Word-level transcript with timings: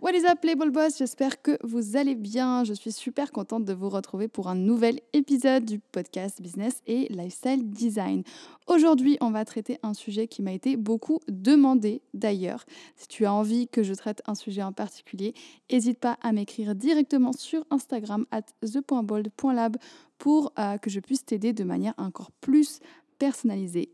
What 0.00 0.12
is 0.12 0.24
up 0.24 0.42
Label 0.42 0.70
Boss? 0.70 0.98
J'espère 0.98 1.42
que 1.42 1.58
vous 1.62 1.96
allez 1.96 2.14
bien. 2.14 2.64
Je 2.64 2.72
suis 2.72 2.92
super 2.92 3.30
contente 3.30 3.64
de 3.64 3.74
vous 3.74 3.90
retrouver 3.90 4.26
pour 4.26 4.48
un 4.48 4.54
nouvel 4.54 5.00
épisode 5.12 5.64
du 5.64 5.78
podcast 5.78 6.40
Business 6.40 6.82
et 6.86 7.06
Lifestyle 7.10 7.70
Design. 7.70 8.22
Aujourd'hui, 8.66 9.18
on 9.20 9.30
va 9.30 9.44
traiter 9.44 9.78
un 9.82 9.92
sujet 9.92 10.28
qui 10.28 10.42
m'a 10.42 10.52
été 10.52 10.76
beaucoup 10.76 11.20
demandé 11.28 12.00
d'ailleurs. 12.14 12.64
Si 12.96 13.06
tu 13.06 13.26
as 13.26 13.32
envie 13.32 13.68
que 13.68 13.82
je 13.82 13.92
traite 13.92 14.22
un 14.26 14.34
sujet 14.34 14.62
en 14.62 14.72
particulier, 14.72 15.34
n'hésite 15.70 16.00
pas 16.00 16.18
à 16.22 16.32
m'écrire 16.32 16.74
directement 16.74 17.32
sur 17.32 17.64
Instagram 17.70 18.24
at 18.30 18.42
the.bold.lab 18.62 19.76
pour 20.16 20.52
euh, 20.58 20.78
que 20.78 20.88
je 20.88 21.00
puisse 21.00 21.24
t'aider 21.24 21.52
de 21.52 21.64
manière 21.64 21.94
encore 21.98 22.30
plus 22.40 22.80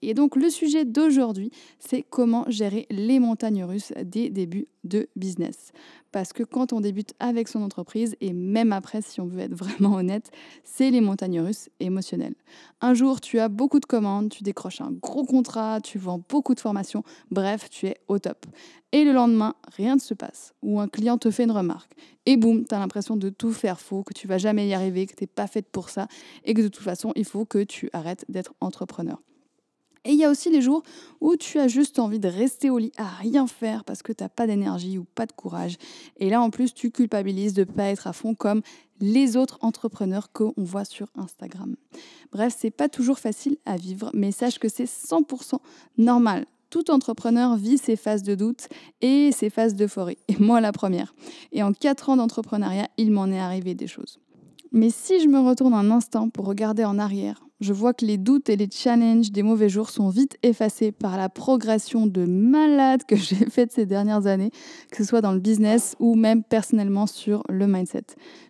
Et 0.02 0.14
donc 0.14 0.37
le 0.37 0.48
sujet 0.50 0.84
d'aujourd'hui, 0.84 1.50
c'est 1.78 2.02
comment 2.02 2.45
gérer 2.48 2.87
les 2.91 3.18
montagnes 3.18 3.64
russes 3.64 3.92
des 4.02 4.30
débuts 4.30 4.68
de 4.84 5.09
business. 5.16 5.73
Parce 6.12 6.33
que 6.33 6.43
quand 6.43 6.73
on 6.73 6.80
débute 6.80 7.15
avec 7.19 7.48
son 7.48 7.62
entreprise, 7.62 8.16
et 8.21 8.33
même 8.33 8.73
après 8.73 9.03
si 9.03 9.21
on 9.21 9.27
veut 9.27 9.41
être 9.41 9.55
vraiment 9.55 9.97
honnête, 9.97 10.30
c'est 10.65 10.91
les 10.91 11.01
montagnes 11.01 11.41
russes 11.41 11.69
émotionnelles. 11.80 12.35
Un 12.80 12.95
jour, 12.95 13.21
tu 13.21 13.39
as 13.39 13.49
beaucoup 13.49 13.80
de 13.80 13.87
commandes, 13.87 14.30
tu 14.30 14.43
décroches 14.43 14.80
un 14.80 14.93
gros 14.93 15.25
contrat, 15.25 15.80
tu 15.80 15.99
vends 15.99 16.23
beaucoup 16.29 16.55
de 16.55 16.60
formations, 16.60 17.02
bref, 17.30 17.69
tu 17.71 17.87
es 17.87 17.97
au 18.09 18.19
top. 18.19 18.47
Et 18.93 19.05
le 19.05 19.13
lendemain, 19.13 19.55
rien 19.77 19.97
ne 19.97 20.01
se 20.01 20.15
passe, 20.15 20.55
ou 20.63 20.80
un 20.80 20.88
client 20.88 21.19
te 21.19 21.30
fait 21.30 21.45
une 21.45 21.51
remarque, 21.51 21.93
et 22.25 22.37
boum, 22.37 22.65
tu 22.66 22.75
as 22.75 22.79
l'impression 22.79 23.16
de 23.16 23.29
tout 23.29 23.52
faire 23.52 23.80
faux, 23.80 24.02
que 24.02 24.15
tu 24.15 24.27
vas 24.27 24.38
jamais 24.38 24.66
y 24.66 24.75
arriver, 24.75 25.07
que 25.07 25.15
tu 25.15 25.25
n'es 25.25 25.29
pas 25.29 25.47
faite 25.47 25.69
pour 25.71 25.91
ça, 25.91 26.09
et 26.45 26.54
que 26.54 26.63
de 26.63 26.69
toute 26.69 26.85
façon, 26.85 27.13
il 27.15 27.25
faut 27.25 27.45
que 27.45 27.63
tu 27.63 27.91
arrêtes 27.93 28.25
d'être 28.29 28.54
entrepreneur. 28.60 29.21
Et 30.04 30.13
il 30.13 30.18
y 30.18 30.24
a 30.24 30.30
aussi 30.30 30.51
les 30.51 30.63
jours 30.63 30.82
où 31.21 31.37
tu 31.37 31.59
as 31.59 31.68
juste 31.68 31.99
envie 31.99 32.18
de 32.18 32.29
rester 32.29 32.71
au 32.71 32.79
lit 32.79 32.93
à 32.96 33.07
rien 33.07 33.46
faire 33.46 33.85
parce 33.85 34.02
que 34.02 34.13
tu 34.13 34.23
n'as 34.23 34.29
pas 34.29 34.46
d'énergie 34.46 34.99
ou 34.99 35.04
pas 35.04 35.27
de 35.27 35.32
courage. 35.32 35.77
Et 36.18 36.30
là, 36.30 36.41
en 36.41 36.51
plus, 36.51 36.74
tu 36.74 36.91
culpabilises 36.91 37.54
de 37.54 37.63
ne 37.63 37.71
pas 37.71 37.85
être 37.85 38.07
à 38.07 38.13
fond 38.13 38.35
comme 38.35 38.63
les 39.01 39.37
autres 39.37 39.59
entrepreneurs 39.60 40.32
qu'on 40.32 40.54
voit 40.57 40.85
sur 40.85 41.09
Instagram. 41.16 41.76
Bref, 42.32 42.54
c'est 42.59 42.71
pas 42.71 42.88
toujours 42.88 43.19
facile 43.19 43.57
à 43.65 43.76
vivre, 43.76 44.10
mais 44.15 44.32
sache 44.32 44.59
que 44.59 44.69
c'est 44.69 44.85
100% 44.85 45.59
normal. 45.99 46.46
Tout 46.71 46.91
entrepreneur 46.91 47.57
vit 47.57 47.79
ses 47.79 47.96
phases 47.96 48.23
de 48.23 48.35
doute 48.35 48.69
et 49.01 49.32
ses 49.32 49.49
phases 49.49 49.74
d'euphorie. 49.74 50.19
Et 50.29 50.37
moi, 50.38 50.60
la 50.60 50.73
première. 50.73 51.15
Et 51.52 51.63
en 51.63 51.73
4 51.73 52.10
ans 52.10 52.16
d'entrepreneuriat, 52.16 52.88
il 52.99 53.10
m'en 53.10 53.29
est 53.29 53.41
arrivé 53.41 53.74
des 53.74 53.87
choses. 53.87 54.19
Mais 54.73 54.91
si 54.91 55.21
je 55.21 55.29
me 55.29 55.41
retourne 55.41 55.74
un 55.74 55.91
instant 55.91 56.29
pour 56.29 56.47
regarder 56.47 56.85
en 56.85 56.99
arrière, 56.99 57.43
je 57.61 57.73
vois 57.73 57.93
que 57.93 58.05
les 58.05 58.19
doutes 58.19 58.49
et 58.51 58.57
les 58.57 58.69
challenges 58.71 59.33
des 59.33 59.43
mauvais 59.43 59.69
jours 59.69 59.91
sont 59.91 60.10
vite 60.10 60.37
effacés 60.45 60.93
par 60.93 61.16
la 61.16 61.29
progression 61.29 62.07
de 62.07 62.25
malade 62.25 63.02
que 63.07 63.16
j'ai 63.16 63.47
faite 63.47 63.73
ces 63.73 63.87
dernières 63.87 64.27
années, 64.27 64.50
que 64.91 64.99
ce 64.99 65.05
soit 65.05 65.21
dans 65.21 65.33
le 65.33 65.41
business 65.41 65.97
ou 65.99 66.15
même 66.15 66.44
personnellement 66.44 67.06
sur 67.06 67.43
le 67.49 67.66
mindset. 67.66 68.05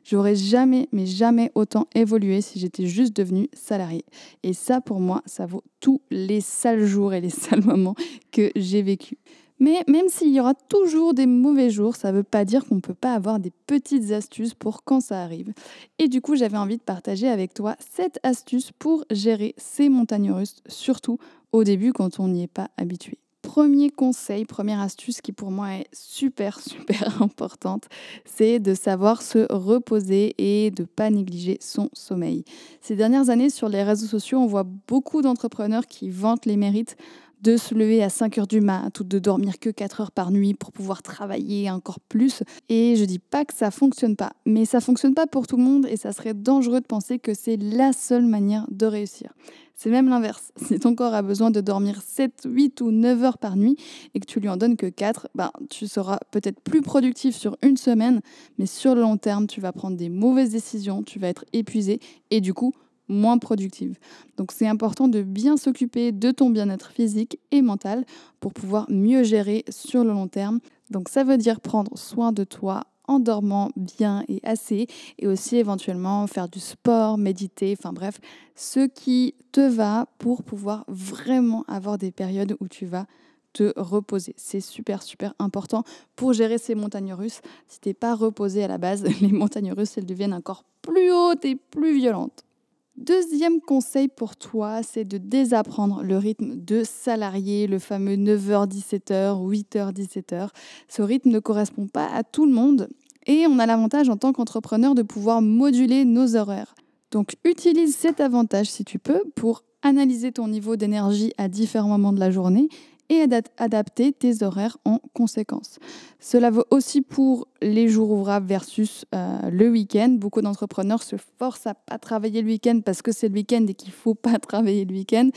J'aurais 0.05 0.37
jamais, 0.37 0.89
mais 0.93 1.07
jamais 1.07 1.51
autant 1.55 1.87
évolué 1.95 2.43
si 2.43 2.59
j'étais 2.59 2.87
juste 2.87 3.17
devenue 3.17 3.49
salariée. 3.55 4.05
Et 4.43 4.53
ça, 4.53 4.81
pour 4.81 5.01
moi, 5.01 5.23
ça 5.25 5.47
vaut 5.47 5.65
tous 5.81 6.03
les 6.11 6.43
sales 6.43 6.85
jours 6.85 7.15
et 7.15 7.21
les 7.21 7.31
sales 7.31 7.65
moments 7.65 7.95
que 8.31 8.51
j'ai 8.57 8.83
vécus. 8.83 9.19
Mais 9.61 9.83
même 9.89 10.09
s'il 10.09 10.33
y 10.33 10.41
aura 10.41 10.55
toujours 10.55 11.15
des 11.15 11.27
mauvais 11.27 11.71
jours, 11.71 11.97
ça 11.97 12.13
ne 12.13 12.19
veut 12.19 12.23
pas 12.23 12.45
dire 12.45 12.65
qu'on 12.65 12.77
ne 12.77 12.81
peut 12.81 12.95
pas 12.95 13.15
avoir 13.15 13.41
des 13.41 13.53
petites 13.67 14.13
astuces 14.13 14.55
pour 14.55 14.85
quand 14.85 15.01
ça 15.01 15.23
arrive. 15.23 15.53
Et 15.99 16.09
du 16.09 16.21
coup, 16.21 16.37
j'avais 16.37 16.59
envie 16.59 16.77
de 16.77 16.83
partager 16.83 17.29
avec 17.29 17.55
toi 17.55 17.77
cette 17.79 18.21
astuce 18.23 18.71
pour 18.79 19.05
gérer 19.11 19.55
ces 19.57 19.89
montagnes 19.89 20.33
russes, 20.33 20.63
surtout 20.69 21.19
au 21.53 21.65
début 21.65 21.93
quand 21.93 22.21
on 22.21 22.29
n'y 22.29 22.45
est 22.45 22.47
pas 22.47 22.71
habitué. 22.77 23.19
Premier 23.43 23.91
conseil, 23.91 24.45
première 24.45 24.81
astuce 24.81 25.21
qui 25.21 25.33
pour 25.33 25.51
moi 25.51 25.73
est 25.73 25.87
super 25.93 26.61
super 26.61 27.23
importante, 27.23 27.89
c'est 28.25 28.59
de 28.59 28.75
savoir 28.75 29.23
se 29.23 29.51
reposer 29.51 30.35
et 30.39 30.71
de 30.71 30.83
ne 30.83 30.87
pas 30.87 31.09
négliger 31.09 31.57
son 31.61 31.89
sommeil. 31.93 32.45
Ces 32.81 32.97
dernières 32.97 33.31
années 33.31 33.51
sur 33.51 33.69
les 33.69 33.83
réseaux 33.83 34.07
sociaux, 34.07 34.39
on 34.39 34.47
voit 34.47 34.67
beaucoup 34.87 35.23
d'entrepreneurs 35.23 35.87
qui 35.87 36.11
vantent 36.11 36.47
les 36.47 36.57
mérites 36.57 36.97
de 37.43 37.57
se 37.57 37.75
lever 37.75 38.03
à 38.03 38.09
5 38.09 38.39
heures 38.39 38.47
du 38.47 38.61
mat 38.61 38.99
ou 39.01 39.05
de 39.05 39.19
dormir 39.19 39.59
que 39.59 39.71
4 39.71 40.01
heures 40.01 40.13
par 40.13 40.31
nuit 40.31 40.55
pour 40.55 40.73
pouvoir 40.73 41.03
travailler 41.03 41.71
encore 41.71 42.01
plus. 42.01 42.43
Et 42.69 42.97
je 42.97 43.05
dis 43.05 43.19
pas 43.19 43.45
que 43.45 43.55
ça 43.55 43.71
fonctionne 43.71 44.17
pas, 44.17 44.33
mais 44.47 44.65
ça 44.65 44.81
fonctionne 44.81 45.15
pas 45.15 45.27
pour 45.27 45.47
tout 45.47 45.57
le 45.57 45.63
monde 45.63 45.87
et 45.87 45.97
ça 45.97 46.13
serait 46.13 46.35
dangereux 46.35 46.81
de 46.81 46.87
penser 46.87 47.19
que 47.19 47.35
c'est 47.35 47.57
la 47.57 47.93
seule 47.93 48.27
manière 48.27 48.67
de 48.71 48.87
réussir. 48.87 49.33
C'est 49.79 49.91
même 49.91 50.09
l'inverse. 50.09 50.53
Si 50.69 50.79
ton 50.81 50.95
corps 50.95 51.15
a 51.15 51.23
besoin 51.23 51.51
de 51.51 51.61
dormir 51.61 52.03
7, 52.03 52.43
8 52.45 52.81
ou 52.81 52.91
9 52.91 53.23
heures 53.23 53.39
par 53.39 53.57
nuit 53.57 53.77
et 54.15 54.21
que 54.21 54.27
tu 54.27 54.41
lui 54.41 54.49
en 54.49 54.57
donnes 54.57 54.77
que 54.77 54.87
4, 54.87 55.29
ben, 55.35 55.51
tu 55.71 55.87
seras 55.87 56.19
peut-être 56.31 56.61
plus 56.61 56.83
productif 56.83 57.37
sur 57.37 57.57
une 57.63 57.77
semaine, 57.77 58.21
mais 58.59 58.67
sur 58.67 58.95
le 58.95 59.01
long 59.01 59.17
terme, 59.17 59.47
tu 59.47 59.61
vas 59.61 59.73
prendre 59.73 59.97
des 59.97 60.09
mauvaises 60.09 60.51
décisions, 60.51 61.03
tu 61.05 61.19
vas 61.19 61.29
être 61.29 61.45
épuisé 61.53 62.01
et 62.31 62.41
du 62.41 62.53
coup, 62.53 62.75
moins 63.09 63.39
productive. 63.39 63.99
Donc 64.37 64.53
c'est 64.53 64.67
important 64.67 65.09
de 65.09 65.23
bien 65.23 65.57
s'occuper 65.57 66.13
de 66.13 66.31
ton 66.31 66.51
bien-être 66.51 66.91
physique 66.91 67.39
et 67.51 67.63
mental 67.63 68.05
pour 68.41 68.53
pouvoir 68.53 68.87
mieux 68.91 69.23
gérer 69.23 69.65
sur 69.69 70.05
le 70.05 70.11
long 70.11 70.29
terme. 70.29 70.61
Donc 70.91 71.09
ça 71.09 71.25
veut 71.25 71.39
dire 71.39 71.61
prendre 71.61 71.97
soin 71.97 72.33
de 72.33 72.45
toi 72.45 72.85
en 73.09 73.19
dormant 73.21 73.71
bien 73.75 74.23
et 74.29 74.41
assez 74.45 74.87
et 75.19 75.27
aussi 75.27 75.57
éventuellement 75.57 76.27
faire 76.27 76.49
du 76.49 76.61
sport, 76.61 77.19
méditer, 77.19 77.75
enfin 77.77 77.93
bref, 77.93 78.21
ce 78.55 78.87
qui 78.87 79.35
te 79.51 79.61
va 79.61 80.07
pour 80.19 80.45
pouvoir 80.45 80.85
vraiment 80.89 81.65
avoir 81.67 81.99
des 81.99 82.13
périodes 82.13 82.57
où 82.61 82.69
tu 82.69 82.87
vas 82.87 83.07
te 83.55 83.73
reposer. 83.77 84.35
C'est 84.37 84.61
super 84.61 85.03
super 85.03 85.35
important 85.39 85.85
pour 86.17 86.35
gérer 86.35 86.59
ces 86.59 86.75
montagnes 86.75 87.15
russes. 87.15 87.41
Si 87.67 87.81
tu 87.81 87.89
n'es 87.89 87.95
pas 87.95 88.15
reposé 88.15 88.63
à 88.63 88.69
la 88.69 88.79
base, 88.79 89.03
les 89.21 89.33
montagnes 89.33 89.73
russes, 89.73 89.97
elles 89.97 90.07
deviennent 90.07 90.35
encore 90.35 90.65
plus 90.83 91.11
hautes 91.11 91.45
et 91.45 91.57
plus 91.57 91.97
violentes. 91.97 92.45
Deuxième 92.99 93.61
conseil 93.61 94.09
pour 94.09 94.35
toi, 94.35 94.83
c'est 94.83 95.05
de 95.05 95.19
désapprendre 95.19 96.03
le 96.03 96.19
rythme 96.19 96.57
de 96.57 96.83
salarié, 96.83 97.69
le 97.69 97.79
fameux 97.79 98.17
9h-17h, 98.17 99.39
8h-17h. 99.39 100.49
Ce 100.89 101.03
rythme 101.03 101.31
ne 101.31 101.39
correspond 101.39 101.87
pas 101.87 102.09
à 102.13 102.25
tout 102.25 102.45
le 102.45 102.51
monde 102.51 102.89
et 103.27 103.47
on 103.47 103.61
a 103.61 103.67
l'avantage 103.67 104.09
en 104.09 104.17
tant 104.17 104.33
qu'entrepreneur 104.33 104.97
de 104.97 105.03
pouvoir 105.03 105.41
moduler 105.43 106.05
nos 106.05 106.35
horaires. 106.35 106.75
Donc 107.13 107.37
utilise 107.45 107.95
cet 107.95 108.21
avantage 108.21 108.67
si 108.67 108.85
tu 108.85 108.99
peux 108.99 109.23
pour 109.37 109.63
analyser 109.83 110.33
ton 110.33 110.49
niveau 110.49 110.75
d'énergie 110.75 111.33
à 111.39 111.47
différents 111.47 111.87
moments 111.87 112.13
de 112.13 112.19
la 112.19 112.33
journée 112.33 112.69
et 113.09 113.25
adapter 113.57 114.13
tes 114.13 114.43
horaires 114.43 114.77
en 114.85 114.99
conséquence. 115.15 115.79
Cela 116.21 116.51
vaut 116.51 116.67
aussi 116.71 117.01
pour 117.01 117.49
les 117.63 117.89
jours 117.89 118.11
ouvrables 118.11 118.47
versus 118.47 119.07
euh, 119.15 119.51
le 119.51 119.71
week-end. 119.71 120.09
Beaucoup 120.11 120.43
d'entrepreneurs 120.43 121.03
se 121.03 121.17
forcent 121.39 121.67
à 121.67 121.75
pas 121.75 121.99
travailler 121.99 122.43
le 122.43 122.49
week-end 122.49 122.81
parce 122.85 123.03
que 123.03 123.13
c'est 123.13 123.29
le 123.29 123.35
week-end 123.35 123.65
et 123.69 123.75
qu'il 123.75 123.93
faut 123.93 124.15
pas 124.15 124.39
travailler 124.39 124.85
le 124.85 124.95
week-end. 124.95 125.31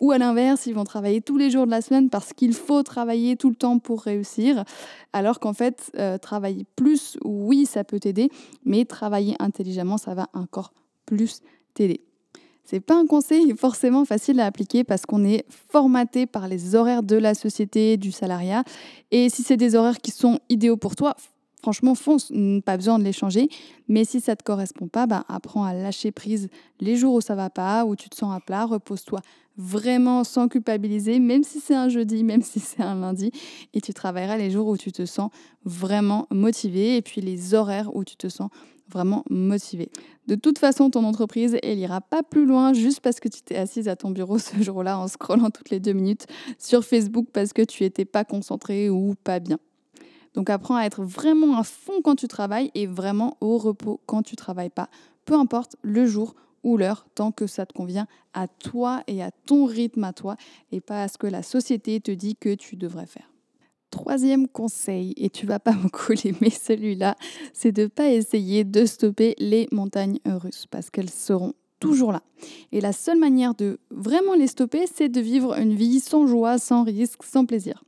Ou 0.00 0.12
à 0.12 0.18
l'inverse, 0.18 0.66
ils 0.66 0.74
vont 0.74 0.84
travailler 0.84 1.20
tous 1.20 1.36
les 1.36 1.50
jours 1.50 1.66
de 1.66 1.70
la 1.70 1.82
semaine 1.82 2.08
parce 2.08 2.32
qu'il 2.32 2.54
faut 2.54 2.82
travailler 2.82 3.36
tout 3.36 3.50
le 3.50 3.56
temps 3.56 3.78
pour 3.78 4.02
réussir. 4.02 4.64
Alors 5.12 5.40
qu'en 5.40 5.52
fait, 5.52 5.90
euh, 5.98 6.18
travailler 6.18 6.64
plus, 6.76 7.18
oui, 7.24 7.66
ça 7.66 7.84
peut 7.84 8.00
t'aider, 8.00 8.30
mais 8.64 8.84
travailler 8.84 9.34
intelligemment, 9.38 9.98
ça 9.98 10.14
va 10.14 10.28
encore 10.32 10.72
plus 11.04 11.40
t'aider. 11.74 12.07
C'est 12.70 12.80
pas 12.80 12.96
un 12.96 13.06
conseil 13.06 13.54
forcément 13.56 14.04
facile 14.04 14.40
à 14.40 14.44
appliquer 14.44 14.84
parce 14.84 15.06
qu'on 15.06 15.24
est 15.24 15.46
formaté 15.70 16.26
par 16.26 16.48
les 16.48 16.74
horaires 16.74 17.02
de 17.02 17.16
la 17.16 17.32
société, 17.32 17.96
du 17.96 18.12
salariat. 18.12 18.62
Et 19.10 19.30
si 19.30 19.42
c'est 19.42 19.56
des 19.56 19.74
horaires 19.74 20.00
qui 20.02 20.10
sont 20.10 20.38
idéaux 20.50 20.76
pour 20.76 20.94
toi, 20.94 21.16
franchement, 21.62 21.94
fonce, 21.94 22.32
pas 22.64 22.76
besoin 22.76 22.98
de 22.98 23.04
les 23.04 23.12
changer. 23.12 23.48
Mais 23.88 24.04
si 24.04 24.20
ça 24.20 24.32
ne 24.32 24.36
te 24.36 24.42
correspond 24.42 24.88
pas, 24.88 25.06
bah, 25.06 25.24
apprends 25.28 25.64
à 25.64 25.74
lâcher 25.74 26.12
prise 26.12 26.48
les 26.80 26.96
jours 26.96 27.14
où 27.14 27.20
ça 27.20 27.34
va 27.34 27.50
pas, 27.50 27.84
où 27.84 27.96
tu 27.96 28.08
te 28.08 28.16
sens 28.16 28.34
à 28.34 28.40
plat, 28.40 28.64
repose-toi 28.64 29.20
vraiment 29.58 30.22
sans 30.22 30.48
culpabiliser, 30.48 31.18
même 31.18 31.42
si 31.42 31.60
c'est 31.60 31.74
un 31.74 31.88
jeudi, 31.88 32.24
même 32.24 32.42
si 32.42 32.60
c'est 32.60 32.82
un 32.82 32.94
lundi, 32.94 33.30
et 33.74 33.80
tu 33.80 33.92
travailleras 33.92 34.36
les 34.36 34.50
jours 34.50 34.68
où 34.68 34.76
tu 34.76 34.92
te 34.92 35.04
sens 35.04 35.30
vraiment 35.64 36.26
motivé, 36.30 36.96
et 36.96 37.02
puis 37.02 37.20
les 37.20 37.54
horaires 37.54 37.94
où 37.94 38.04
tu 38.04 38.16
te 38.16 38.28
sens 38.28 38.50
vraiment 38.90 39.22
motivé. 39.28 39.90
De 40.26 40.34
toute 40.34 40.58
façon, 40.58 40.88
ton 40.88 41.04
entreprise, 41.04 41.58
elle 41.62 41.78
ira 41.78 42.00
pas 42.00 42.22
plus 42.22 42.46
loin 42.46 42.72
juste 42.72 43.00
parce 43.00 43.20
que 43.20 43.28
tu 43.28 43.42
t'es 43.42 43.56
assise 43.56 43.88
à 43.88 43.96
ton 43.96 44.10
bureau 44.10 44.38
ce 44.38 44.62
jour-là 44.62 44.98
en 44.98 45.08
scrollant 45.08 45.50
toutes 45.50 45.70
les 45.70 45.80
deux 45.80 45.92
minutes 45.92 46.26
sur 46.58 46.84
Facebook 46.84 47.26
parce 47.32 47.52
que 47.52 47.62
tu 47.62 47.84
étais 47.84 48.06
pas 48.06 48.24
concentré 48.24 48.88
ou 48.88 49.14
pas 49.24 49.40
bien. 49.40 49.58
Donc 50.34 50.50
apprends 50.50 50.76
à 50.76 50.84
être 50.84 51.02
vraiment 51.02 51.58
à 51.58 51.64
fond 51.64 52.00
quand 52.02 52.16
tu 52.16 52.28
travailles 52.28 52.70
et 52.74 52.86
vraiment 52.86 53.36
au 53.40 53.58
repos 53.58 54.00
quand 54.06 54.22
tu 54.22 54.36
travailles 54.36 54.70
pas, 54.70 54.88
peu 55.24 55.34
importe 55.34 55.76
le 55.82 56.06
jour 56.06 56.34
ou 56.64 56.76
l'heure 56.76 57.06
tant 57.14 57.32
que 57.32 57.46
ça 57.46 57.66
te 57.66 57.72
convient 57.72 58.06
à 58.34 58.48
toi 58.48 59.02
et 59.06 59.22
à 59.22 59.30
ton 59.46 59.64
rythme 59.64 60.04
à 60.04 60.12
toi 60.12 60.36
et 60.72 60.80
pas 60.80 61.02
à 61.02 61.08
ce 61.08 61.18
que 61.18 61.26
la 61.26 61.42
société 61.42 62.00
te 62.00 62.10
dit 62.10 62.36
que 62.36 62.54
tu 62.54 62.76
devrais 62.76 63.06
faire. 63.06 63.30
Troisième 63.90 64.48
conseil, 64.48 65.14
et 65.16 65.30
tu 65.30 65.46
vas 65.46 65.58
pas 65.58 65.72
beaucoup 65.82 66.12
l'aimer 66.12 66.50
celui-là, 66.50 67.16
c'est 67.54 67.72
de 67.72 67.86
pas 67.86 68.10
essayer 68.10 68.64
de 68.64 68.84
stopper 68.84 69.34
les 69.38 69.66
montagnes 69.72 70.18
russes 70.26 70.66
parce 70.70 70.90
qu'elles 70.90 71.10
seront 71.10 71.54
toujours 71.80 72.12
là. 72.12 72.22
Et 72.72 72.80
la 72.80 72.92
seule 72.92 73.18
manière 73.18 73.54
de 73.54 73.78
vraiment 73.90 74.34
les 74.34 74.48
stopper, 74.48 74.84
c'est 74.92 75.08
de 75.08 75.20
vivre 75.20 75.56
une 75.58 75.74
vie 75.74 76.00
sans 76.00 76.26
joie, 76.26 76.58
sans 76.58 76.82
risque, 76.82 77.22
sans 77.22 77.46
plaisir. 77.46 77.82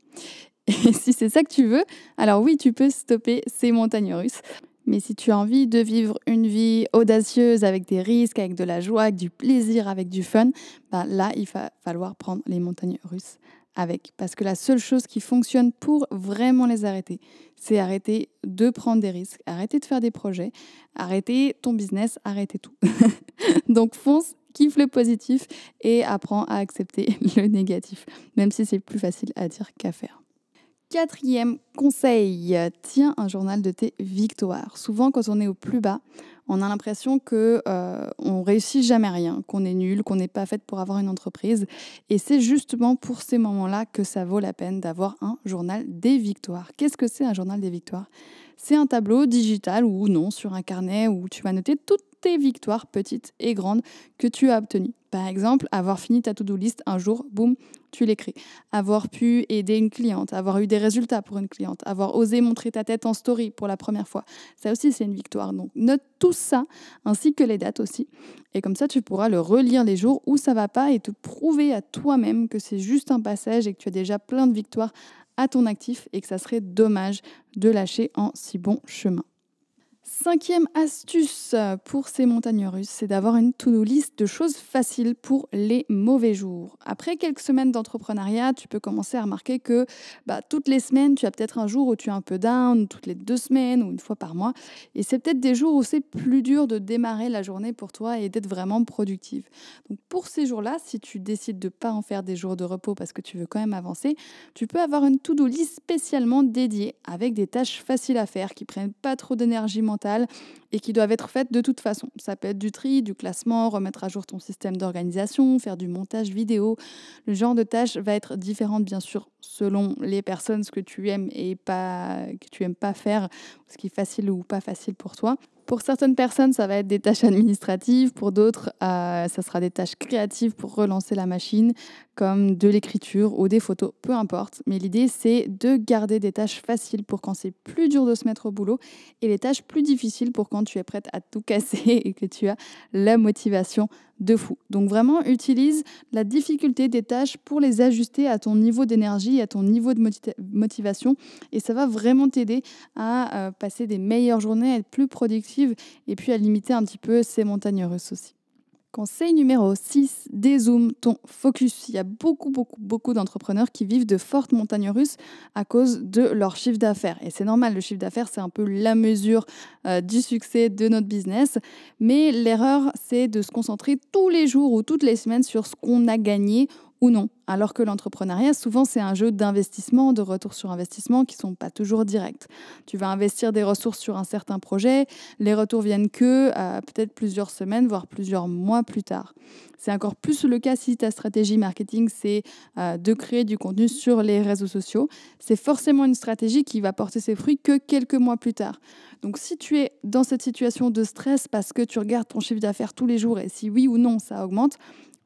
Et 0.71 0.93
si 0.93 1.13
c'est 1.13 1.29
ça 1.29 1.43
que 1.43 1.53
tu 1.53 1.65
veux, 1.65 1.83
alors 2.17 2.41
oui, 2.41 2.57
tu 2.57 2.73
peux 2.73 2.89
stopper 2.89 3.41
ces 3.47 3.71
montagnes 3.71 4.13
russes. 4.13 4.41
Mais 4.85 4.99
si 4.99 5.15
tu 5.15 5.31
as 5.31 5.37
envie 5.37 5.67
de 5.67 5.79
vivre 5.79 6.17
une 6.25 6.47
vie 6.47 6.87
audacieuse 6.93 7.63
avec 7.63 7.87
des 7.87 8.01
risques, 8.01 8.39
avec 8.39 8.55
de 8.55 8.63
la 8.63 8.79
joie, 8.81 9.03
avec 9.03 9.15
du 9.15 9.29
plaisir, 9.29 9.87
avec 9.87 10.09
du 10.09 10.23
fun, 10.23 10.49
ben 10.91 11.05
là, 11.05 11.31
il 11.35 11.47
va 11.47 11.71
falloir 11.83 12.15
prendre 12.15 12.41
les 12.47 12.59
montagnes 12.59 12.97
russes 13.03 13.37
avec. 13.75 14.11
Parce 14.17 14.33
que 14.33 14.43
la 14.43 14.55
seule 14.55 14.79
chose 14.79 15.07
qui 15.07 15.21
fonctionne 15.21 15.71
pour 15.71 16.07
vraiment 16.09 16.65
les 16.65 16.83
arrêter, 16.83 17.19
c'est 17.55 17.79
arrêter 17.79 18.29
de 18.43 18.69
prendre 18.69 19.01
des 19.01 19.11
risques, 19.11 19.41
arrêter 19.45 19.79
de 19.79 19.85
faire 19.85 19.99
des 19.99 20.11
projets, 20.11 20.51
arrêter 20.95 21.55
ton 21.61 21.73
business, 21.73 22.17
arrêter 22.23 22.57
tout. 22.57 22.73
Donc 23.69 23.93
fonce, 23.93 24.35
kiffe 24.53 24.77
le 24.77 24.87
positif 24.87 25.47
et 25.81 26.03
apprends 26.03 26.45
à 26.45 26.55
accepter 26.55 27.17
le 27.35 27.47
négatif, 27.47 28.05
même 28.35 28.51
si 28.51 28.65
c'est 28.65 28.79
plus 28.79 28.99
facile 28.99 29.31
à 29.35 29.47
dire 29.47 29.69
qu'à 29.77 29.91
faire. 29.91 30.20
Quatrième 30.91 31.57
conseil, 31.77 32.53
tiens 32.81 33.13
un 33.15 33.29
journal 33.29 33.61
de 33.61 33.71
tes 33.71 33.93
victoires. 34.01 34.77
Souvent, 34.77 35.09
quand 35.09 35.29
on 35.29 35.39
est 35.39 35.47
au 35.47 35.53
plus 35.53 35.79
bas, 35.79 36.01
on 36.49 36.61
a 36.61 36.67
l'impression 36.67 37.17
que 37.17 37.61
euh, 37.65 38.09
on 38.19 38.43
réussit 38.43 38.83
jamais 38.83 39.07
rien, 39.07 39.41
qu'on 39.47 39.63
est 39.63 39.73
nul, 39.73 40.03
qu'on 40.03 40.17
n'est 40.17 40.27
pas 40.27 40.45
fait 40.45 40.61
pour 40.61 40.81
avoir 40.81 40.97
une 40.97 41.07
entreprise. 41.07 41.65
Et 42.09 42.17
c'est 42.17 42.41
justement 42.41 42.97
pour 42.97 43.21
ces 43.21 43.37
moments-là 43.37 43.85
que 43.85 44.03
ça 44.03 44.25
vaut 44.25 44.41
la 44.41 44.51
peine 44.51 44.81
d'avoir 44.81 45.15
un 45.21 45.37
journal 45.45 45.85
des 45.87 46.17
victoires. 46.17 46.71
Qu'est-ce 46.75 46.97
que 46.97 47.07
c'est 47.07 47.23
un 47.23 47.33
journal 47.33 47.61
des 47.61 47.69
victoires? 47.69 48.09
C'est 48.57 48.75
un 48.75 48.85
tableau 48.85 49.27
digital 49.27 49.85
ou 49.85 50.09
non 50.09 50.29
sur 50.29 50.53
un 50.53 50.61
carnet 50.61 51.07
où 51.07 51.29
tu 51.29 51.41
vas 51.41 51.53
noter 51.53 51.77
toutes 51.77 52.03
tes 52.21 52.37
victoires 52.37 52.87
petites 52.87 53.33
et 53.39 53.53
grandes 53.53 53.81
que 54.17 54.27
tu 54.27 54.49
as 54.49 54.59
obtenues. 54.59 54.93
Par 55.11 55.27
exemple, 55.27 55.67
avoir 55.73 55.99
fini 55.99 56.21
ta 56.21 56.33
to-do 56.33 56.55
list 56.55 56.81
un 56.85 56.97
jour, 56.97 57.25
boum, 57.31 57.55
tu 57.91 58.05
l'écris. 58.05 58.33
Avoir 58.71 59.09
pu 59.09 59.45
aider 59.49 59.77
une 59.77 59.89
cliente, 59.89 60.31
avoir 60.31 60.59
eu 60.59 60.67
des 60.67 60.77
résultats 60.77 61.21
pour 61.21 61.37
une 61.37 61.49
cliente, 61.49 61.81
avoir 61.85 62.15
osé 62.15 62.39
montrer 62.39 62.71
ta 62.71 62.85
tête 62.85 63.05
en 63.05 63.13
story 63.13 63.51
pour 63.51 63.67
la 63.67 63.75
première 63.75 64.07
fois. 64.07 64.23
Ça 64.55 64.71
aussi, 64.71 64.93
c'est 64.93 65.03
une 65.03 65.13
victoire. 65.13 65.51
Donc, 65.51 65.69
note 65.75 66.01
tout 66.17 66.31
ça, 66.31 66.65
ainsi 67.03 67.33
que 67.33 67.43
les 67.43 67.57
dates 67.57 67.81
aussi. 67.81 68.07
Et 68.53 68.61
comme 68.61 68.77
ça, 68.77 68.87
tu 68.87 69.01
pourras 69.01 69.27
le 69.27 69.41
relire 69.41 69.83
les 69.83 69.97
jours 69.97 70.21
où 70.25 70.37
ça 70.37 70.53
va 70.53 70.69
pas 70.69 70.91
et 70.91 71.01
te 71.01 71.11
prouver 71.11 71.73
à 71.73 71.81
toi-même 71.81 72.47
que 72.47 72.59
c'est 72.59 72.79
juste 72.79 73.11
un 73.11 73.19
passage 73.19 73.67
et 73.67 73.73
que 73.73 73.79
tu 73.79 73.89
as 73.89 73.91
déjà 73.91 74.17
plein 74.17 74.47
de 74.47 74.53
victoires 74.53 74.93
à 75.35 75.49
ton 75.49 75.65
actif 75.65 76.07
et 76.13 76.21
que 76.21 76.27
ça 76.27 76.37
serait 76.37 76.61
dommage 76.61 77.21
de 77.57 77.69
lâcher 77.69 78.11
en 78.15 78.31
si 78.33 78.57
bon 78.57 78.79
chemin. 78.85 79.23
Cinquième 80.03 80.67
astuce 80.73 81.55
pour 81.85 82.07
ces 82.07 82.25
montagnes 82.25 82.67
russes, 82.67 82.89
c'est 82.89 83.07
d'avoir 83.07 83.37
une 83.37 83.53
to-do 83.53 83.83
list 83.83 84.17
de 84.17 84.25
choses 84.25 84.55
faciles 84.55 85.15
pour 85.15 85.47
les 85.53 85.85
mauvais 85.89 86.33
jours. 86.33 86.77
Après 86.83 87.17
quelques 87.17 87.39
semaines 87.39 87.71
d'entrepreneuriat, 87.71 88.53
tu 88.53 88.67
peux 88.67 88.79
commencer 88.79 89.17
à 89.17 89.21
remarquer 89.21 89.59
que 89.59 89.85
bah, 90.25 90.41
toutes 90.41 90.67
les 90.67 90.79
semaines, 90.79 91.13
tu 91.13 91.27
as 91.27 91.31
peut-être 91.31 91.59
un 91.59 91.67
jour 91.67 91.87
où 91.87 91.95
tu 91.95 92.09
es 92.09 92.11
un 92.11 92.21
peu 92.21 92.39
down, 92.39 92.87
toutes 92.87 93.05
les 93.05 93.13
deux 93.13 93.37
semaines 93.37 93.83
ou 93.83 93.91
une 93.91 93.99
fois 93.99 94.15
par 94.15 94.33
mois. 94.33 94.53
Et 94.95 95.03
c'est 95.03 95.19
peut-être 95.19 95.39
des 95.39 95.53
jours 95.53 95.75
où 95.75 95.83
c'est 95.83 96.01
plus 96.01 96.41
dur 96.41 96.67
de 96.67 96.79
démarrer 96.79 97.29
la 97.29 97.43
journée 97.43 97.71
pour 97.71 97.91
toi 97.91 98.17
et 98.17 98.27
d'être 98.27 98.47
vraiment 98.47 98.83
productive. 98.83 99.47
Donc 99.89 99.99
pour 100.09 100.27
ces 100.27 100.47
jours-là, 100.47 100.77
si 100.83 100.99
tu 100.99 101.19
décides 101.19 101.59
de 101.59 101.67
ne 101.67 101.71
pas 101.71 101.91
en 101.91 102.01
faire 102.01 102.23
des 102.23 102.35
jours 102.35 102.55
de 102.55 102.63
repos 102.63 102.95
parce 102.95 103.13
que 103.13 103.21
tu 103.21 103.37
veux 103.37 103.45
quand 103.45 103.59
même 103.59 103.73
avancer, 103.73 104.15
tu 104.55 104.65
peux 104.65 104.81
avoir 104.81 105.05
une 105.05 105.19
to-do 105.19 105.45
list 105.45 105.75
spécialement 105.75 106.41
dédiée 106.41 106.95
avec 107.05 107.35
des 107.35 107.45
tâches 107.45 107.83
faciles 107.83 108.17
à 108.17 108.25
faire 108.25 108.55
qui 108.55 108.65
prennent 108.65 108.93
pas 108.93 109.15
trop 109.15 109.35
d'énergie 109.35 109.83
et 110.71 110.79
qui 110.79 110.93
doivent 110.93 111.11
être 111.11 111.29
faites 111.29 111.51
de 111.51 111.61
toute 111.61 111.81
façon. 111.81 112.09
Ça 112.17 112.35
peut 112.35 112.49
être 112.49 112.57
du 112.57 112.71
tri, 112.71 113.01
du 113.01 113.15
classement, 113.15 113.69
remettre 113.69 114.03
à 114.03 114.09
jour 114.09 114.25
ton 114.25 114.39
système 114.39 114.77
d'organisation, 114.77 115.59
faire 115.59 115.77
du 115.77 115.87
montage 115.87 116.29
vidéo. 116.29 116.77
Le 117.25 117.33
genre 117.33 117.55
de 117.55 117.63
tâche 117.63 117.97
va 117.97 118.13
être 118.13 118.35
différente 118.35 118.83
bien 118.83 118.99
sûr 118.99 119.29
selon 119.41 119.95
les 119.99 120.21
personnes, 120.21 120.63
ce 120.63 120.71
que 120.71 120.79
tu 120.79 121.09
aimes 121.09 121.29
et 121.31 121.55
pas 121.55 122.25
que 122.39 122.47
tu 122.51 122.63
aimes 122.63 122.75
pas 122.75 122.93
faire, 122.93 123.27
ce 123.67 123.77
qui 123.77 123.87
est 123.87 123.93
facile 123.93 124.29
ou 124.29 124.43
pas 124.43 124.61
facile 124.61 124.95
pour 124.95 125.15
toi. 125.15 125.37
Pour 125.65 125.81
certaines 125.81 126.15
personnes, 126.15 126.53
ça 126.53 126.67
va 126.67 126.77
être 126.77 126.87
des 126.87 126.99
tâches 126.99 127.23
administratives, 127.23 128.11
pour 128.11 128.31
d'autres, 128.31 128.73
euh, 128.83 129.27
ça 129.27 129.41
sera 129.41 129.59
des 129.59 129.71
tâches 129.71 129.95
créatives 129.95 130.53
pour 130.53 130.75
relancer 130.75 131.15
la 131.15 131.25
machine, 131.25 131.73
comme 132.21 132.55
de 132.55 132.67
l'écriture 132.67 133.39
ou 133.39 133.47
des 133.47 133.59
photos, 133.59 133.93
peu 134.03 134.13
importe. 134.13 134.61
Mais 134.67 134.77
l'idée, 134.77 135.07
c'est 135.07 135.47
de 135.47 135.75
garder 135.75 136.19
des 136.19 136.31
tâches 136.31 136.61
faciles 136.61 137.03
pour 137.03 137.19
quand 137.19 137.33
c'est 137.33 137.49
plus 137.49 137.89
dur 137.89 138.05
de 138.05 138.13
se 138.13 138.25
mettre 138.25 138.45
au 138.45 138.51
boulot 138.51 138.77
et 139.23 139.27
les 139.27 139.39
tâches 139.39 139.63
plus 139.63 139.81
difficiles 139.81 140.31
pour 140.31 140.47
quand 140.47 140.63
tu 140.63 140.77
es 140.77 140.83
prête 140.83 141.07
à 141.13 141.19
tout 141.19 141.41
casser 141.45 141.99
et 142.05 142.13
que 142.13 142.27
tu 142.27 142.47
as 142.47 142.57
la 142.93 143.17
motivation 143.17 143.89
de 144.19 144.35
fou. 144.35 144.59
Donc 144.69 144.87
vraiment, 144.87 145.25
utilise 145.25 145.83
la 146.11 146.23
difficulté 146.23 146.89
des 146.89 147.01
tâches 147.01 147.37
pour 147.37 147.59
les 147.59 147.81
ajuster 147.81 148.27
à 148.27 148.37
ton 148.37 148.55
niveau 148.55 148.85
d'énergie, 148.85 149.41
à 149.41 149.47
ton 149.47 149.63
niveau 149.63 149.95
de 149.95 150.11
motivation. 150.37 151.15
Et 151.51 151.59
ça 151.59 151.73
va 151.73 151.87
vraiment 151.87 152.29
t'aider 152.29 152.61
à 152.95 153.47
euh, 153.47 153.51
passer 153.51 153.87
des 153.87 153.97
meilleures 153.97 154.41
journées, 154.41 154.73
à 154.73 154.75
être 154.75 154.89
plus 154.89 155.07
productive 155.07 155.73
et 156.05 156.15
puis 156.15 156.31
à 156.31 156.37
limiter 156.37 156.73
un 156.73 156.83
petit 156.83 156.99
peu 156.99 157.23
ces 157.23 157.43
montagnes 157.45 157.85
russes 157.85 158.11
aussi. 158.11 158.35
Conseil 158.91 159.33
numéro 159.33 159.73
6, 159.73 160.27
dézoome 160.33 160.91
ton 160.91 161.15
focus. 161.25 161.87
Il 161.87 161.95
y 161.95 161.97
a 161.97 162.03
beaucoup, 162.03 162.49
beaucoup, 162.49 162.75
beaucoup 162.77 163.13
d'entrepreneurs 163.13 163.71
qui 163.71 163.85
vivent 163.85 164.05
de 164.05 164.17
fortes 164.17 164.51
montagnes 164.51 164.89
russes 164.89 165.15
à 165.55 165.63
cause 165.63 166.01
de 166.01 166.23
leur 166.23 166.57
chiffre 166.57 166.77
d'affaires. 166.77 167.17
Et 167.21 167.29
c'est 167.29 167.45
normal, 167.45 167.73
le 167.73 167.79
chiffre 167.79 168.01
d'affaires, 168.01 168.27
c'est 168.27 168.41
un 168.41 168.49
peu 168.49 168.65
la 168.65 168.95
mesure 168.95 169.45
euh, 169.87 170.01
du 170.01 170.21
succès 170.21 170.67
de 170.67 170.89
notre 170.89 171.07
business. 171.07 171.57
Mais 172.01 172.33
l'erreur, 172.33 172.91
c'est 173.01 173.29
de 173.29 173.41
se 173.41 173.51
concentrer 173.51 173.97
tous 174.11 174.27
les 174.27 174.45
jours 174.45 174.73
ou 174.73 174.83
toutes 174.83 175.03
les 175.03 175.15
semaines 175.15 175.43
sur 175.43 175.67
ce 175.67 175.75
qu'on 175.77 176.09
a 176.09 176.17
gagné 176.17 176.67
ou 176.99 177.11
non. 177.11 177.29
Alors 177.51 177.73
que 177.73 177.83
l'entrepreneuriat, 177.83 178.53
souvent, 178.53 178.85
c'est 178.85 179.01
un 179.01 179.13
jeu 179.13 179.29
d'investissement, 179.29 180.13
de 180.13 180.21
retour 180.21 180.53
sur 180.53 180.71
investissement 180.71 181.25
qui 181.25 181.35
ne 181.35 181.41
sont 181.41 181.53
pas 181.53 181.69
toujours 181.69 182.05
directs. 182.05 182.47
Tu 182.85 182.95
vas 182.95 183.09
investir 183.09 183.51
des 183.51 183.61
ressources 183.61 183.99
sur 183.99 184.15
un 184.15 184.23
certain 184.23 184.57
projet, 184.57 185.05
les 185.37 185.53
retours 185.53 185.81
viennent 185.81 186.09
que 186.09 186.53
euh, 186.57 186.79
peut-être 186.79 187.11
plusieurs 187.13 187.49
semaines, 187.49 187.89
voire 187.89 188.07
plusieurs 188.07 188.47
mois 188.47 188.83
plus 188.83 189.03
tard. 189.03 189.33
C'est 189.77 189.91
encore 189.91 190.15
plus 190.15 190.45
le 190.45 190.59
cas 190.59 190.77
si 190.77 190.95
ta 190.95 191.11
stratégie 191.11 191.57
marketing, 191.57 192.07
c'est 192.07 192.43
euh, 192.77 192.95
de 192.95 193.13
créer 193.13 193.43
du 193.43 193.57
contenu 193.57 193.89
sur 193.89 194.23
les 194.23 194.41
réseaux 194.41 194.67
sociaux. 194.67 195.09
C'est 195.39 195.57
forcément 195.57 196.05
une 196.05 196.15
stratégie 196.15 196.63
qui 196.63 196.79
va 196.79 196.93
porter 196.93 197.19
ses 197.19 197.35
fruits 197.35 197.57
que 197.57 197.77
quelques 197.79 198.13
mois 198.13 198.37
plus 198.37 198.53
tard. 198.53 198.79
Donc 199.21 199.37
si 199.37 199.57
tu 199.57 199.77
es 199.77 199.91
dans 200.05 200.23
cette 200.23 200.41
situation 200.41 200.89
de 200.89 201.03
stress 201.03 201.49
parce 201.49 201.73
que 201.73 201.81
tu 201.81 201.99
regardes 201.99 202.29
ton 202.29 202.39
chiffre 202.39 202.61
d'affaires 202.61 202.93
tous 202.93 203.07
les 203.07 203.17
jours 203.17 203.39
et 203.39 203.49
si 203.49 203.69
oui 203.69 203.89
ou 203.89 203.97
non 203.97 204.19
ça 204.19 204.45
augmente, 204.45 204.77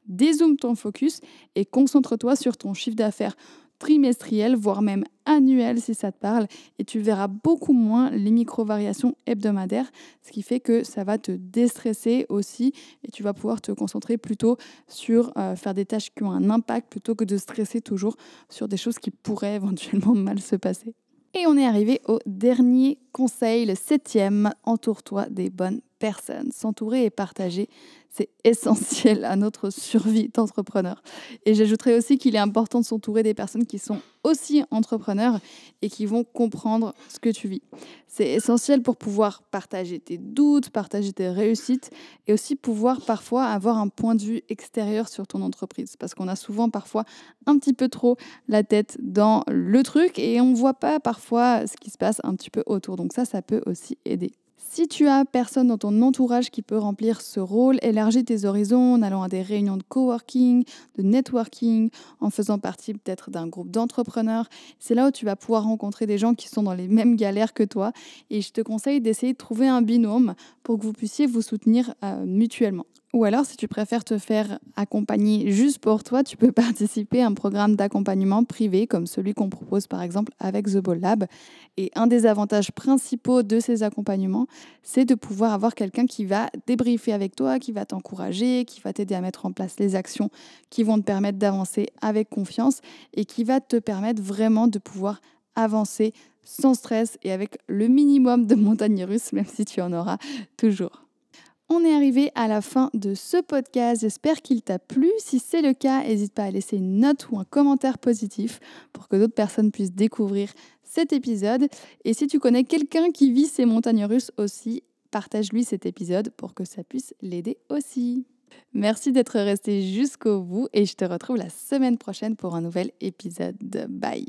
dézoome 0.08 0.56
ton 0.56 0.74
focus 0.74 1.20
et 1.54 1.64
concentre-toi 1.64 2.36
sur 2.36 2.56
ton 2.56 2.74
chiffre 2.74 2.96
d'affaires 2.96 3.36
trimestriel, 3.78 4.56
voire 4.56 4.82
même 4.82 5.04
annuel 5.24 5.80
si 5.80 5.94
ça 5.94 6.12
te 6.12 6.18
parle, 6.18 6.46
et 6.78 6.84
tu 6.84 7.00
verras 7.00 7.28
beaucoup 7.28 7.72
moins 7.72 8.10
les 8.10 8.30
micro-variations 8.30 9.14
hebdomadaires, 9.26 9.90
ce 10.22 10.32
qui 10.32 10.42
fait 10.42 10.60
que 10.60 10.84
ça 10.84 11.04
va 11.04 11.18
te 11.18 11.32
déstresser 11.32 12.26
aussi, 12.28 12.72
et 13.04 13.10
tu 13.10 13.22
vas 13.22 13.34
pouvoir 13.34 13.60
te 13.60 13.72
concentrer 13.72 14.18
plutôt 14.18 14.56
sur 14.88 15.32
euh, 15.36 15.56
faire 15.56 15.74
des 15.74 15.84
tâches 15.84 16.10
qui 16.14 16.22
ont 16.22 16.32
un 16.32 16.50
impact 16.50 16.90
plutôt 16.90 17.14
que 17.14 17.24
de 17.24 17.36
stresser 17.36 17.80
toujours 17.80 18.16
sur 18.48 18.68
des 18.68 18.76
choses 18.76 18.98
qui 18.98 19.10
pourraient 19.10 19.56
éventuellement 19.56 20.14
mal 20.14 20.40
se 20.40 20.56
passer. 20.56 20.94
Et 21.34 21.46
on 21.46 21.56
est 21.58 21.66
arrivé 21.66 22.00
au 22.06 22.18
dernier 22.24 22.98
conseil, 23.16 23.64
le 23.64 23.74
septième, 23.74 24.50
entoure-toi 24.64 25.30
des 25.30 25.48
bonnes 25.48 25.80
personnes. 25.98 26.52
S'entourer 26.52 27.06
et 27.06 27.10
partager, 27.10 27.66
c'est 28.10 28.28
essentiel 28.44 29.24
à 29.24 29.36
notre 29.36 29.70
survie 29.70 30.28
d'entrepreneur. 30.28 31.02
Et 31.46 31.54
j'ajouterais 31.54 31.96
aussi 31.96 32.18
qu'il 32.18 32.36
est 32.36 32.40
important 32.40 32.80
de 32.80 32.84
s'entourer 32.84 33.22
des 33.22 33.32
personnes 33.32 33.64
qui 33.64 33.78
sont 33.78 34.00
aussi 34.22 34.64
entrepreneurs 34.70 35.38
et 35.82 35.88
qui 35.88 36.04
vont 36.04 36.24
comprendre 36.24 36.94
ce 37.08 37.18
que 37.18 37.30
tu 37.30 37.48
vis. 37.48 37.62
C'est 38.08 38.28
essentiel 38.28 38.82
pour 38.82 38.96
pouvoir 38.96 39.42
partager 39.42 39.98
tes 40.00 40.18
doutes, 40.18 40.70
partager 40.70 41.12
tes 41.12 41.28
réussites 41.28 41.90
et 42.26 42.32
aussi 42.32 42.56
pouvoir 42.56 43.00
parfois 43.02 43.44
avoir 43.44 43.78
un 43.78 43.88
point 43.88 44.14
de 44.14 44.22
vue 44.22 44.42
extérieur 44.48 45.08
sur 45.08 45.26
ton 45.26 45.42
entreprise. 45.42 45.96
Parce 45.96 46.14
qu'on 46.14 46.28
a 46.28 46.36
souvent 46.36 46.70
parfois 46.70 47.04
un 47.46 47.58
petit 47.58 47.72
peu 47.72 47.88
trop 47.88 48.16
la 48.48 48.64
tête 48.64 48.98
dans 49.00 49.44
le 49.48 49.82
truc 49.82 50.18
et 50.18 50.40
on 50.40 50.50
ne 50.50 50.56
voit 50.56 50.74
pas 50.74 50.98
parfois 50.98 51.66
ce 51.66 51.76
qui 51.76 51.90
se 51.90 51.98
passe 51.98 52.20
un 52.24 52.34
petit 52.34 52.50
peu 52.50 52.64
autour. 52.66 52.96
Donc 53.06 53.12
ça, 53.12 53.24
ça 53.24 53.40
peut 53.40 53.62
aussi 53.66 53.98
aider. 54.04 54.32
Si 54.56 54.88
tu 54.88 55.06
as 55.06 55.24
personne 55.24 55.68
dans 55.68 55.78
ton 55.78 56.02
entourage 56.02 56.50
qui 56.50 56.60
peut 56.60 56.76
remplir 56.76 57.20
ce 57.20 57.38
rôle, 57.38 57.78
élargis 57.82 58.24
tes 58.24 58.44
horizons 58.44 58.94
en 58.94 59.02
allant 59.02 59.22
à 59.22 59.28
des 59.28 59.42
réunions 59.42 59.76
de 59.76 59.84
coworking, 59.84 60.64
de 60.98 61.02
networking, 61.04 61.90
en 62.18 62.30
faisant 62.30 62.58
partie 62.58 62.94
peut-être 62.94 63.30
d'un 63.30 63.46
groupe 63.46 63.70
d'entrepreneurs. 63.70 64.48
C'est 64.80 64.96
là 64.96 65.06
où 65.06 65.10
tu 65.12 65.24
vas 65.24 65.36
pouvoir 65.36 65.62
rencontrer 65.62 66.06
des 66.06 66.18
gens 66.18 66.34
qui 66.34 66.48
sont 66.48 66.64
dans 66.64 66.74
les 66.74 66.88
mêmes 66.88 67.14
galères 67.14 67.54
que 67.54 67.62
toi. 67.62 67.92
Et 68.28 68.40
je 68.40 68.50
te 68.50 68.60
conseille 68.60 69.00
d'essayer 69.00 69.34
de 69.34 69.38
trouver 69.38 69.68
un 69.68 69.82
binôme 69.82 70.34
pour 70.64 70.76
que 70.76 70.82
vous 70.82 70.92
puissiez 70.92 71.26
vous 71.26 71.42
soutenir 71.42 71.94
euh, 72.02 72.26
mutuellement. 72.26 72.86
Ou 73.16 73.24
alors, 73.24 73.46
si 73.46 73.56
tu 73.56 73.66
préfères 73.66 74.04
te 74.04 74.18
faire 74.18 74.58
accompagner 74.76 75.50
juste 75.50 75.78
pour 75.78 76.04
toi, 76.04 76.22
tu 76.22 76.36
peux 76.36 76.52
participer 76.52 77.22
à 77.22 77.26
un 77.26 77.32
programme 77.32 77.74
d'accompagnement 77.74 78.44
privé 78.44 78.86
comme 78.86 79.06
celui 79.06 79.32
qu'on 79.32 79.48
propose 79.48 79.86
par 79.86 80.02
exemple 80.02 80.34
avec 80.38 80.66
The 80.66 80.80
Ball 80.80 81.00
Lab. 81.00 81.24
Et 81.78 81.90
un 81.94 82.08
des 82.08 82.26
avantages 82.26 82.72
principaux 82.72 83.42
de 83.42 83.58
ces 83.58 83.82
accompagnements, 83.82 84.48
c'est 84.82 85.06
de 85.06 85.14
pouvoir 85.14 85.54
avoir 85.54 85.74
quelqu'un 85.74 86.04
qui 86.04 86.26
va 86.26 86.50
débriefer 86.66 87.14
avec 87.14 87.34
toi, 87.34 87.58
qui 87.58 87.72
va 87.72 87.86
t'encourager, 87.86 88.66
qui 88.66 88.82
va 88.82 88.92
t'aider 88.92 89.14
à 89.14 89.22
mettre 89.22 89.46
en 89.46 89.52
place 89.52 89.76
les 89.78 89.96
actions 89.96 90.28
qui 90.68 90.82
vont 90.82 90.98
te 90.98 91.04
permettre 91.04 91.38
d'avancer 91.38 91.86
avec 92.02 92.28
confiance 92.28 92.82
et 93.14 93.24
qui 93.24 93.44
va 93.44 93.60
te 93.60 93.76
permettre 93.76 94.20
vraiment 94.20 94.68
de 94.68 94.78
pouvoir 94.78 95.22
avancer 95.54 96.12
sans 96.44 96.74
stress 96.74 97.16
et 97.22 97.32
avec 97.32 97.56
le 97.66 97.88
minimum 97.88 98.46
de 98.46 98.54
montagnes 98.56 99.04
russes, 99.04 99.32
même 99.32 99.46
si 99.46 99.64
tu 99.64 99.80
en 99.80 99.94
auras 99.94 100.18
toujours. 100.58 101.05
On 101.68 101.84
est 101.84 101.94
arrivé 101.94 102.30
à 102.36 102.46
la 102.46 102.60
fin 102.60 102.90
de 102.94 103.14
ce 103.14 103.38
podcast. 103.42 104.02
J'espère 104.02 104.40
qu'il 104.40 104.62
t'a 104.62 104.78
plu. 104.78 105.10
Si 105.18 105.40
c'est 105.40 105.62
le 105.62 105.74
cas, 105.74 106.04
n'hésite 106.04 106.32
pas 106.32 106.44
à 106.44 106.50
laisser 106.50 106.76
une 106.76 107.00
note 107.00 107.28
ou 107.30 107.38
un 107.38 107.44
commentaire 107.44 107.98
positif 107.98 108.60
pour 108.92 109.08
que 109.08 109.16
d'autres 109.16 109.34
personnes 109.34 109.72
puissent 109.72 109.92
découvrir 109.92 110.52
cet 110.84 111.12
épisode. 111.12 111.66
Et 112.04 112.14
si 112.14 112.28
tu 112.28 112.38
connais 112.38 112.62
quelqu'un 112.62 113.10
qui 113.10 113.32
vit 113.32 113.46
ces 113.46 113.64
montagnes 113.64 114.04
russes 114.04 114.30
aussi, 114.36 114.84
partage-lui 115.10 115.64
cet 115.64 115.86
épisode 115.86 116.30
pour 116.36 116.54
que 116.54 116.64
ça 116.64 116.84
puisse 116.84 117.14
l'aider 117.20 117.58
aussi. 117.68 118.26
Merci 118.72 119.10
d'être 119.10 119.38
resté 119.40 119.82
jusqu'au 119.82 120.40
bout 120.40 120.68
et 120.72 120.86
je 120.86 120.94
te 120.94 121.04
retrouve 121.04 121.36
la 121.36 121.48
semaine 121.48 121.98
prochaine 121.98 122.36
pour 122.36 122.54
un 122.54 122.60
nouvel 122.60 122.92
épisode. 123.00 123.56
Bye 123.88 124.26